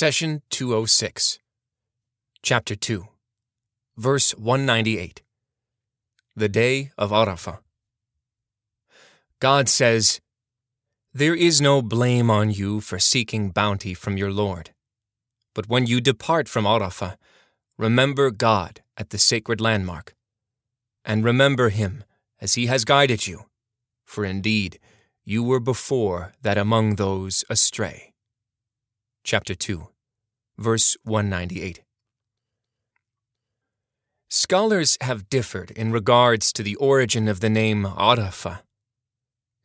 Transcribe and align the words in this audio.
Session 0.00 0.42
206, 0.50 1.40
Chapter 2.40 2.76
2, 2.76 3.08
Verse 3.96 4.30
198 4.36 5.22
The 6.36 6.48
Day 6.48 6.92
of 6.96 7.10
Arafah. 7.10 7.58
God 9.40 9.68
says, 9.68 10.20
There 11.12 11.34
is 11.34 11.60
no 11.60 11.82
blame 11.82 12.30
on 12.30 12.52
you 12.52 12.80
for 12.80 13.00
seeking 13.00 13.50
bounty 13.50 13.92
from 13.92 14.16
your 14.16 14.30
Lord. 14.30 14.70
But 15.52 15.68
when 15.68 15.86
you 15.86 16.00
depart 16.00 16.48
from 16.48 16.64
Arafah, 16.64 17.16
remember 17.76 18.30
God 18.30 18.82
at 18.96 19.10
the 19.10 19.18
sacred 19.18 19.60
landmark, 19.60 20.14
and 21.04 21.24
remember 21.24 21.70
Him 21.70 22.04
as 22.40 22.54
He 22.54 22.66
has 22.66 22.84
guided 22.84 23.26
you, 23.26 23.46
for 24.04 24.24
indeed 24.24 24.78
you 25.24 25.42
were 25.42 25.58
before 25.58 26.34
that 26.42 26.56
among 26.56 26.94
those 26.94 27.44
astray. 27.50 28.14
Chapter 29.30 29.54
2, 29.54 29.88
verse 30.56 30.96
198. 31.04 31.82
Scholars 34.30 34.96
have 35.02 35.28
differed 35.28 35.70
in 35.72 35.92
regards 35.92 36.50
to 36.54 36.62
the 36.62 36.76
origin 36.76 37.28
of 37.28 37.40
the 37.40 37.50
name 37.50 37.84
Arafah. 37.84 38.60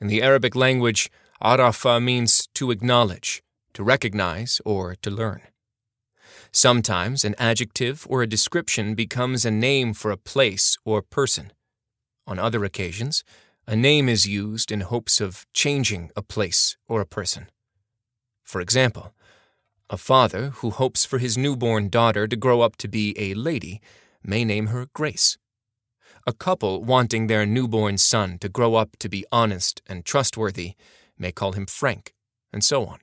In 0.01 0.07
the 0.07 0.21
Arabic 0.21 0.53
language, 0.53 1.09
Arafah 1.41 2.03
means 2.03 2.49
to 2.55 2.71
acknowledge, 2.71 3.41
to 3.73 3.85
recognize, 3.85 4.59
or 4.65 4.95
to 4.95 5.09
learn. 5.09 5.39
Sometimes 6.51 7.23
an 7.23 7.33
adjective 7.37 8.05
or 8.09 8.21
a 8.21 8.27
description 8.27 8.95
becomes 8.95 9.45
a 9.45 9.51
name 9.51 9.93
for 9.93 10.11
a 10.11 10.17
place 10.17 10.77
or 10.83 11.01
person. 11.01 11.53
On 12.27 12.37
other 12.37 12.65
occasions, 12.65 13.23
a 13.65 13.77
name 13.77 14.09
is 14.09 14.27
used 14.27 14.73
in 14.73 14.81
hopes 14.81 15.21
of 15.21 15.45
changing 15.53 16.11
a 16.17 16.21
place 16.21 16.75
or 16.89 16.99
a 16.99 17.05
person. 17.05 17.47
For 18.43 18.59
example, 18.59 19.13
a 19.93 19.97
father 19.97 20.49
who 20.55 20.71
hopes 20.71 21.05
for 21.05 21.19
his 21.19 21.37
newborn 21.37 21.87
daughter 21.87 22.27
to 22.27 22.35
grow 22.35 22.61
up 22.61 22.75
to 22.75 22.87
be 22.87 23.13
a 23.15 23.35
lady 23.35 23.79
may 24.23 24.43
name 24.43 24.67
her 24.67 24.87
Grace. 24.91 25.37
A 26.25 26.33
couple 26.33 26.83
wanting 26.83 27.27
their 27.27 27.45
newborn 27.45 27.99
son 27.99 28.39
to 28.39 28.49
grow 28.49 28.73
up 28.73 28.97
to 28.97 29.07
be 29.07 29.23
honest 29.31 29.83
and 29.85 30.03
trustworthy 30.03 30.73
may 31.15 31.31
call 31.31 31.51
him 31.51 31.67
Frank, 31.67 32.15
and 32.51 32.63
so 32.63 32.87
on. 32.87 32.97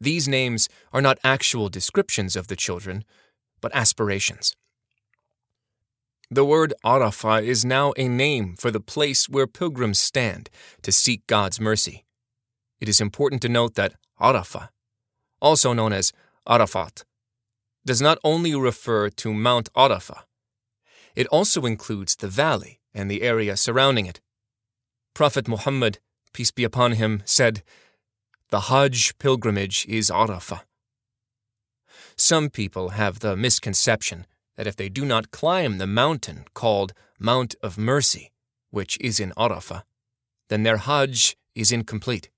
These 0.00 0.26
names 0.26 0.68
are 0.92 1.00
not 1.00 1.20
actual 1.22 1.68
descriptions 1.68 2.34
of 2.34 2.48
the 2.48 2.56
children, 2.56 3.04
but 3.60 3.72
aspirations. 3.72 4.52
The 6.28 6.44
word 6.44 6.74
Arafah 6.84 7.44
is 7.44 7.64
now 7.64 7.92
a 7.96 8.08
name 8.08 8.56
for 8.56 8.72
the 8.72 8.80
place 8.80 9.28
where 9.28 9.46
pilgrims 9.46 10.00
stand 10.00 10.50
to 10.82 10.90
seek 10.90 11.24
God's 11.28 11.60
mercy. 11.60 12.04
It 12.80 12.88
is 12.88 13.00
important 13.00 13.42
to 13.42 13.48
note 13.48 13.76
that 13.76 13.94
Arafah 14.20 14.70
also 15.44 15.74
known 15.74 15.92
as 15.92 16.12
Arafat, 16.48 17.04
does 17.84 18.00
not 18.00 18.18
only 18.24 18.54
refer 18.54 19.10
to 19.10 19.34
Mount 19.34 19.70
Arafah, 19.74 20.22
it 21.14 21.26
also 21.26 21.66
includes 21.66 22.16
the 22.16 22.28
valley 22.28 22.80
and 22.94 23.10
the 23.10 23.22
area 23.22 23.56
surrounding 23.56 24.06
it. 24.06 24.20
Prophet 25.14 25.46
Muhammad, 25.46 25.98
peace 26.32 26.50
be 26.50 26.64
upon 26.64 26.92
him, 26.92 27.22
said, 27.26 27.62
The 28.50 28.62
Hajj 28.68 29.18
pilgrimage 29.18 29.86
is 29.86 30.10
Arafah. 30.10 30.62
Some 32.16 32.48
people 32.48 32.90
have 32.90 33.18
the 33.18 33.36
misconception 33.36 34.26
that 34.56 34.66
if 34.66 34.76
they 34.76 34.88
do 34.88 35.04
not 35.04 35.30
climb 35.30 35.78
the 35.78 35.86
mountain 35.86 36.44
called 36.54 36.94
Mount 37.18 37.54
of 37.62 37.76
Mercy, 37.76 38.32
which 38.70 38.96
is 39.00 39.20
in 39.20 39.32
Arafah, 39.36 39.82
then 40.48 40.62
their 40.62 40.78
Hajj 40.78 41.36
is 41.54 41.70
incomplete. 41.70 42.30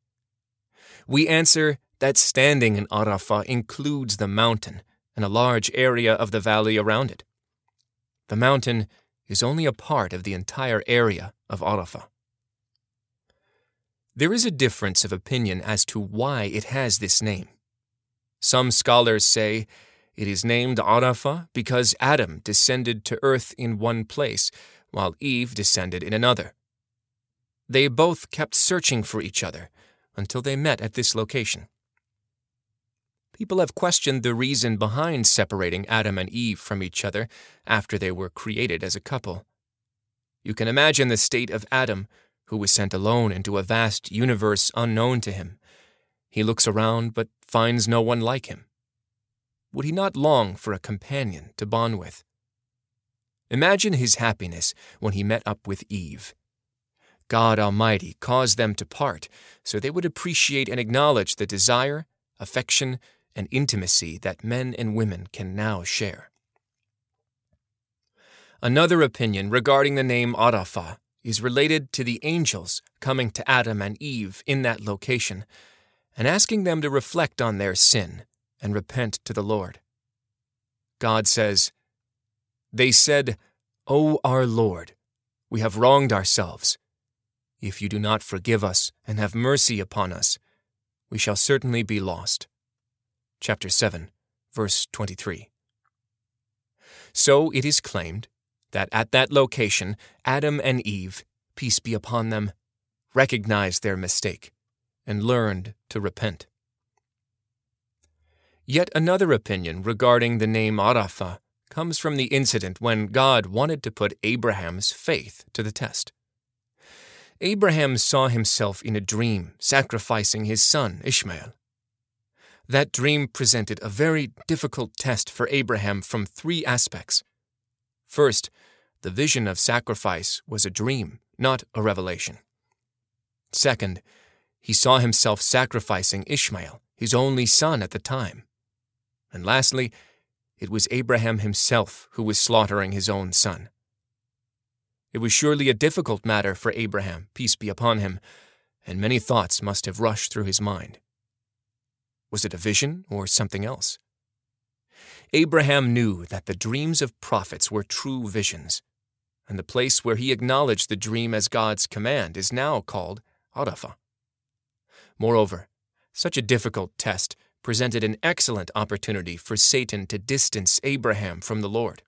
We 1.06 1.28
answer 1.28 1.78
that 2.00 2.16
standing 2.16 2.77
in 2.77 2.86
Arafah 2.89 3.44
includes 3.44 4.16
the 4.16 4.28
mountain 4.28 4.83
and 5.14 5.25
a 5.25 5.28
large 5.28 5.70
area 5.75 6.14
of 6.14 6.30
the 6.30 6.41
valley 6.41 6.77
around 6.77 7.11
it. 7.11 7.25
The 8.28 8.36
mountain 8.36 8.86
is 9.28 9.42
only 9.42 9.64
a 9.64 9.72
part 9.72 10.12
of 10.12 10.22
the 10.22 10.34
entire 10.34 10.83
area 10.86 11.32
of 11.48 11.60
Arafah. 11.60 12.04
There 14.15 14.32
is 14.32 14.44
a 14.44 14.50
difference 14.50 15.04
of 15.04 15.12
opinion 15.12 15.60
as 15.60 15.84
to 15.87 16.00
why 16.00 16.44
it 16.44 16.65
has 16.65 16.98
this 16.98 17.20
name. 17.22 17.48
Some 18.41 18.70
scholars 18.70 19.25
say 19.25 19.66
it 20.16 20.28
is 20.28 20.44
named 20.44 20.78
Arafah 20.78 21.49
because 21.53 21.94
Adam 22.00 22.41
descended 22.43 23.04
to 23.04 23.19
earth 23.22 23.54
in 23.59 23.78
one 23.78 24.04
place, 24.04 24.50
while 24.91 25.15
Eve 25.20 25.54
descended 25.54 26.03
in 26.03 26.15
another. 26.15 26.54
They 27.69 27.88
both 27.88 28.31
kept 28.31 28.54
searching 28.54 29.03
for 29.03 29.20
each 29.20 29.43
other 29.43 29.69
until 30.16 30.41
they 30.41 30.56
met 30.56 30.81
at 30.81 30.94
this 30.94 31.15
location. 31.15 31.69
People 33.36 33.60
have 33.60 33.74
questioned 33.74 34.22
the 34.22 34.34
reason 34.34 34.78
behind 34.78 35.26
separating 35.26 35.84
Adam 35.88 36.16
and 36.16 36.30
Eve 36.30 36.58
from 36.58 36.82
each 36.82 37.04
other 37.04 37.28
after 37.66 37.98
they 37.98 38.10
were 38.10 38.30
created 38.30 38.82
as 38.82 38.97
a 38.97 39.00
couple. 39.00 39.44
You 40.42 40.54
can 40.54 40.69
imagine 40.69 41.08
the 41.08 41.19
state 41.19 41.50
of 41.50 41.66
Adam, 41.70 42.08
who 42.46 42.56
was 42.56 42.70
sent 42.70 42.94
alone 42.94 43.32
into 43.32 43.58
a 43.58 43.62
vast 43.62 44.10
universe 44.10 44.70
unknown 44.75 45.20
to 45.20 45.32
him. 45.32 45.58
He 46.30 46.42
looks 46.42 46.66
around 46.66 47.12
but 47.12 47.28
finds 47.46 47.86
no 47.86 48.00
one 48.00 48.22
like 48.22 48.46
him. 48.46 48.64
Would 49.70 49.84
he 49.84 49.92
not 49.92 50.16
long 50.16 50.54
for 50.54 50.72
a 50.72 50.78
companion 50.78 51.50
to 51.58 51.66
bond 51.66 51.98
with? 51.98 52.25
Imagine 53.50 53.92
his 53.92 54.14
happiness 54.14 54.72
when 54.98 55.12
he 55.12 55.22
met 55.22 55.42
up 55.44 55.66
with 55.66 55.84
Eve. 55.91 56.34
God 57.28 57.58
Almighty 57.58 58.16
caused 58.19 58.56
them 58.56 58.75
to 58.76 58.86
part 58.86 59.28
so 59.62 59.78
they 59.78 59.91
would 59.91 60.06
appreciate 60.06 60.70
and 60.70 60.80
acknowledge 60.80 61.36
the 61.36 61.44
desire, 61.44 62.06
affection, 62.41 62.98
and 63.36 63.47
intimacy 63.50 64.19
that 64.19 64.42
men 64.42 64.74
and 64.76 64.97
women 64.97 65.28
can 65.32 65.54
now 65.54 65.82
share. 65.84 66.30
Another 68.62 69.02
opinion 69.02 69.50
regarding 69.50 69.94
the 69.94 70.02
name 70.02 70.34
Arafah 70.34 70.97
is 71.22 71.42
related 71.42 71.92
to 71.92 72.02
the 72.02 72.19
angels 72.22 72.80
coming 73.00 73.30
to 73.30 73.48
Adam 73.48 73.82
and 73.82 74.00
Eve 74.00 74.42
in 74.46 74.62
that 74.62 74.80
location 74.80 75.44
and 76.16 76.26
asking 76.26 76.64
them 76.64 76.80
to 76.80 76.88
reflect 76.88 77.42
on 77.42 77.58
their 77.58 77.75
sin 77.75 78.25
and 78.62 78.75
repent 78.75 79.20
to 79.25 79.34
the 79.34 79.42
Lord. 79.42 79.80
God 80.98 81.26
says, 81.26 81.70
They 82.72 82.91
said, 82.91 83.36
O 83.86 84.19
our 84.25 84.46
Lord, 84.46 84.94
we 85.50 85.60
have 85.60 85.76
wronged 85.76 86.12
ourselves. 86.12 86.78
If 87.60 87.82
you 87.82 87.88
do 87.88 87.98
not 87.98 88.22
forgive 88.22 88.64
us 88.64 88.91
and 89.06 89.19
have 89.19 89.34
mercy 89.34 89.78
upon 89.78 90.12
us, 90.12 90.38
we 91.10 91.19
shall 91.19 91.36
certainly 91.36 91.82
be 91.82 92.00
lost 92.00 92.48
chapter 93.41 93.69
7, 93.69 94.10
verse 94.52 94.86
23. 94.92 95.48
So 97.12 97.50
it 97.50 97.64
is 97.64 97.80
claimed 97.80 98.28
that 98.72 98.88
at 98.92 99.12
that 99.12 99.32
location, 99.32 99.97
Adam 100.24 100.60
and 100.62 100.86
Eve, 100.86 101.24
peace 101.54 101.78
be 101.78 101.94
upon 101.94 102.30
them, 102.30 102.52
recognized 103.14 103.82
their 103.82 103.96
mistake 103.96 104.52
and 105.06 105.22
learned 105.22 105.75
to 105.91 106.00
repent. 106.00 106.46
Yet 108.66 108.91
another 108.94 109.32
opinion 109.32 109.82
regarding 109.82 110.38
the 110.38 110.46
name 110.46 110.76
Arafah 110.76 111.38
comes 111.70 111.98
from 111.98 112.16
the 112.16 112.25
incident 112.25 112.80
when 112.80 113.06
God 113.06 113.46
wanted 113.46 113.82
to 113.84 113.91
put 113.91 114.19
Abraham's 114.22 114.92
faith 114.92 115.44
to 115.52 115.62
the 115.62 115.72
test. 115.72 116.12
Abraham 117.41 117.96
saw 117.96 118.28
himself 118.28 118.82
in 118.82 118.96
a 118.96 119.00
dream 119.00 119.54
sacrificing 119.58 120.46
his 120.46 120.62
son 120.62 121.00
Ishmael. 121.04 121.52
That 122.69 122.91
dream 122.91 123.28
presented 123.28 123.78
a 123.81 123.88
very 123.88 124.32
difficult 124.49 124.97
test 124.97 125.31
for 125.31 125.49
Abraham 125.50 126.03
from 126.03 126.27
three 126.27 126.65
aspects. 126.65 127.22
First, 128.06 128.50
the 129.03 129.10
vision 129.10 129.47
of 129.47 129.59
sacrifice 129.59 130.43
was 130.49 130.66
a 130.66 130.71
dream, 130.71 131.21
not 131.38 131.62
a 131.75 131.82
revelation. 131.82 132.38
Second, 133.53 134.03
he 134.60 134.72
saw 134.72 134.99
himself 134.99 135.41
sacrificing 135.41 136.25
Ishmael, 136.26 136.81
his 136.97 137.15
only 137.15 137.47
son 137.47 137.82
at 137.82 137.93
the 137.93 138.00
time. 138.00 138.43
And 139.32 139.46
lastly, 139.46 139.93
it 140.58 140.69
was 140.69 140.88
Abraham 140.90 141.38
himself 141.38 142.08
who 142.12 142.25
was 142.25 142.38
slaughtering 142.38 142.90
his 142.90 143.08
own 143.08 143.32
son. 143.32 143.69
It 145.12 145.19
was 145.19 145.32
surely 145.32 145.69
a 145.69 145.75
difficult 145.75 146.26
matter 146.26 146.55
for 146.55 146.73
Abraham, 146.75 147.29
peace 147.32 147.55
be 147.55 147.69
upon 147.69 147.99
him, 147.99 148.19
and 148.85 149.00
many 149.00 149.19
thoughts 149.19 149.62
must 149.62 149.87
have 149.87 150.00
rushed 150.00 150.32
through 150.32 150.44
his 150.44 150.61
mind. 150.61 150.99
Was 152.37 152.44
it 152.44 152.53
a 152.53 152.59
vision 152.59 153.06
or 153.09 153.27
something 153.27 153.65
else? 153.65 153.99
Abraham 155.33 155.94
knew 155.94 156.27
that 156.27 156.44
the 156.44 156.55
dreams 156.55 157.00
of 157.00 157.19
prophets 157.19 157.71
were 157.71 157.83
true 157.83 158.29
visions, 158.29 158.83
and 159.49 159.59
the 159.59 159.62
place 159.62 160.05
where 160.05 160.17
he 160.17 160.33
acknowledged 160.33 160.91
the 160.91 160.97
dream 160.97 161.33
as 161.33 161.49
God's 161.49 161.87
command 161.87 162.37
is 162.37 162.53
now 162.53 162.83
called 162.83 163.23
Arafah. 163.56 163.94
Moreover, 165.19 165.69
such 166.12 166.37
a 166.37 166.43
difficult 166.43 166.91
test 166.99 167.37
presented 167.62 168.05
an 168.05 168.19
excellent 168.23 168.71
opportunity 168.75 169.38
for 169.38 169.56
Satan 169.56 170.06
to 170.09 170.19
distance 170.19 170.79
Abraham 170.85 171.41
from 171.41 171.62
the 171.62 171.71
Lord. 171.71 172.03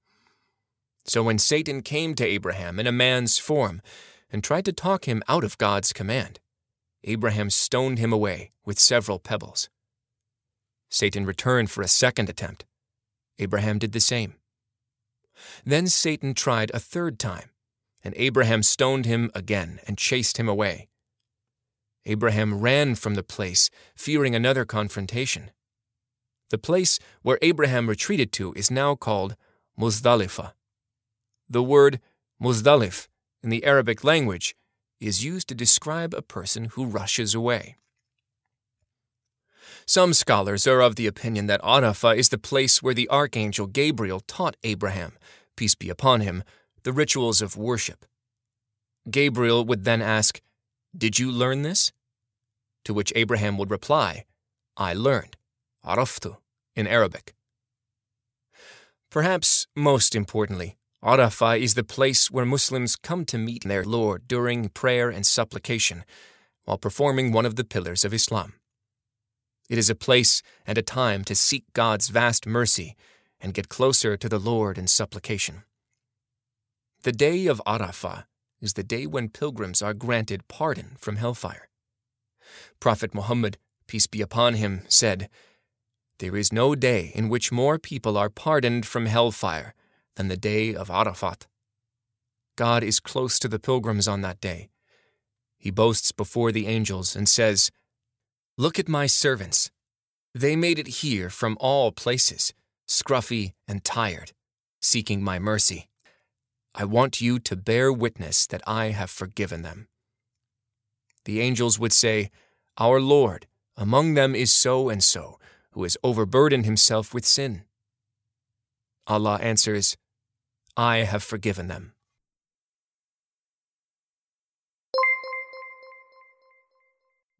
So 1.07 1.23
when 1.23 1.39
Satan 1.39 1.81
came 1.81 2.15
to 2.17 2.27
Abraham 2.27 2.79
in 2.79 2.87
a 2.87 2.93
man's 2.93 3.39
form 3.39 3.81
and 4.31 4.45
tried 4.45 4.67
to 4.67 4.75
talk 4.75 5.07
him 5.07 5.23
out 5.27 5.43
of 5.43 5.57
God's 5.57 5.95
command, 5.95 6.39
Abraham 7.03 7.49
stoned 7.49 7.99
him 7.99 8.13
away 8.13 8.51
with 8.67 8.79
several 8.79 9.19
pebbles. 9.19 9.71
Satan 10.89 11.27
returned 11.27 11.71
for 11.71 11.83
a 11.83 11.89
second 11.89 12.29
attempt. 12.29 12.65
Abraham 13.39 13.79
did 13.79 13.93
the 13.93 14.01
same. 14.01 14.35
Then 15.65 15.87
Satan 15.87 16.35
tried 16.35 16.71
a 16.73 16.81
third 16.81 17.19
time, 17.19 17.51
and 18.03 18.15
Abraham 18.17 18.63
stoned 18.63 19.07
him 19.07 19.31
again 19.35 19.81
and 19.87 19.99
chased 19.99 20.39
him 20.39 20.49
away. 20.49 20.89
Abraham 22.07 22.61
ran 22.61 22.95
from 22.95 23.15
the 23.15 23.23
place, 23.23 23.71
fearing 23.95 24.35
another 24.35 24.65
confrontation. 24.65 25.51
The 26.51 26.59
place 26.59 26.99
where 27.23 27.39
Abraham 27.43 27.89
retreated 27.89 28.33
to 28.33 28.55
is 28.55 28.71
now 28.71 28.95
called 28.95 29.37
Muzdalifah. 29.79 30.53
The 31.49 31.63
word 31.63 32.01
Muzdalif 32.43 33.09
in 33.43 33.51
the 33.51 33.65
Arabic 33.65 34.03
language 34.03 34.57
is 35.01 35.25
used 35.25 35.49
to 35.49 35.55
describe 35.55 36.15
a 36.15 36.23
person 36.23 36.67
who 36.67 36.87
rushes 36.87 37.35
away. 37.35 37.77
Some 39.89 40.13
scholars 40.13 40.67
are 40.67 40.83
of 40.83 40.97
the 40.97 41.07
opinion 41.07 41.47
that 41.47 41.63
Arafah 41.63 42.15
is 42.15 42.29
the 42.29 42.37
place 42.37 42.83
where 42.83 42.93
the 42.93 43.09
archangel 43.09 43.67
Gabriel 43.67 44.21
taught 44.21 44.55
Abraham, 44.63 45.17
peace 45.57 45.75
be 45.75 45.89
upon 45.89 46.21
him, 46.21 46.45
the 46.83 46.93
rituals 46.93 47.41
of 47.41 47.57
worship. 47.57 48.05
Gabriel 49.11 49.65
would 49.65 49.85
then 49.85 50.03
ask, 50.03 50.43
Did 50.95 51.19
you 51.19 51.31
learn 51.33 51.63
this? 51.63 51.91
To 52.85 52.93
which 52.93 53.15
Abraham 53.17 53.57
would 53.57 53.71
reply, 53.71 54.27
I 54.77 54.93
learned, 54.93 55.39
Araftu, 55.83 56.37
in 56.77 56.87
Arabic. 56.87 57.33
Perhaps 59.11 59.69
most 59.75 60.15
importantly, 60.15 60.77
Arafah 61.03 61.59
is 61.59 61.73
the 61.73 61.83
place 61.83 62.31
where 62.31 62.45
Muslims 62.45 62.95
come 62.95 63.25
to 63.25 63.39
meet 63.39 63.65
their 63.65 63.85
Lord 63.85 64.29
during 64.29 64.69
prayer 64.69 65.09
and 65.09 65.25
supplication 65.25 66.05
while 66.67 66.77
performing 66.77 67.33
one 67.33 67.47
of 67.47 67.57
the 67.57 67.65
pillars 67.65 68.05
of 68.05 68.13
Islam. 68.13 68.58
It 69.69 69.79
is 69.79 69.91
a 69.91 69.95
place 69.95 70.43
and 70.67 70.79
a 70.79 70.83
time 70.83 71.25
to 71.25 71.35
seek 71.35 71.65
God's 71.75 72.09
vast 72.09 72.47
mercy 72.47 72.97
and 73.41 73.55
get 73.55 73.69
closer 73.69 74.17
to 74.17 74.29
the 74.29 74.39
Lord 74.39 74.79
in 74.79 74.87
supplication. 74.87 75.65
The 77.03 77.13
day 77.13 77.47
of 77.47 77.63
Arafah 77.67 78.25
is 78.61 78.73
the 78.73 78.83
day 78.83 79.07
when 79.07 79.29
pilgrims 79.29 79.83
are 79.83 79.95
granted 79.95 80.49
pardon 80.49 80.97
from 80.99 81.17
hellfire. 81.17 81.69
Prophet 82.81 83.15
Muhammad, 83.15 83.59
peace 83.87 84.07
be 84.07 84.21
upon 84.21 84.55
him, 84.55 84.83
said, 84.89 85.29
There 86.19 86.37
is 86.37 86.53
no 86.53 86.75
day 86.75 87.13
in 87.15 87.29
which 87.29 87.53
more 87.53 87.79
people 87.79 88.17
are 88.17 88.31
pardoned 88.31 88.87
from 88.87 89.07
hellfire 89.07 89.75
than 90.17 90.29
the 90.29 90.37
day 90.37 90.75
of 90.75 90.91
Arafat. 90.91 91.47
God 92.57 92.83
is 92.83 92.99
close 92.99 93.39
to 93.39 93.49
the 93.49 93.61
pilgrims 93.61 94.09
on 94.09 94.23
that 94.23 94.41
day. 94.41 94.71
He 95.57 95.71
boasts 95.71 96.11
before 96.11 96.51
the 96.51 96.67
angels 96.67 97.15
and 97.15 97.29
says, 97.29 97.71
Look 98.61 98.81
at 98.81 98.89
my 98.89 99.07
servants. 99.07 99.71
They 100.35 100.57
made 100.57 100.81
it 100.81 100.89
here 100.89 101.31
from 101.31 101.57
all 101.61 101.93
places, 101.93 102.53
scruffy 102.89 103.53
and 103.69 103.85
tired, 103.85 104.33
seeking 104.83 105.23
my 105.23 105.39
mercy. 105.39 105.89
I 106.75 106.85
want 106.85 107.21
you 107.21 107.39
to 107.39 107.55
bear 107.55 107.93
witness 107.93 108.49
that 108.49 108.63
I 108.67 108.87
have 108.87 109.11
forgiven 109.11 109.63
them. 109.63 109.87
The 111.25 111.41
angels 111.41 111.79
would 111.79 111.93
say, 111.93 112.33
Our 112.79 113.01
Lord, 113.01 113.47
among 113.77 114.15
them 114.15 114.35
is 114.35 114.53
so 114.53 114.89
and 114.89 115.05
so, 115.05 115.39
who 115.71 115.85
has 115.85 115.97
overburdened 116.03 116.65
himself 116.65 117.15
with 117.15 117.25
sin. 117.25 117.63
Allah 119.07 119.39
answers, 119.41 119.97
I 120.77 120.99
have 120.99 121.23
forgiven 121.23 121.69
them. 121.69 121.93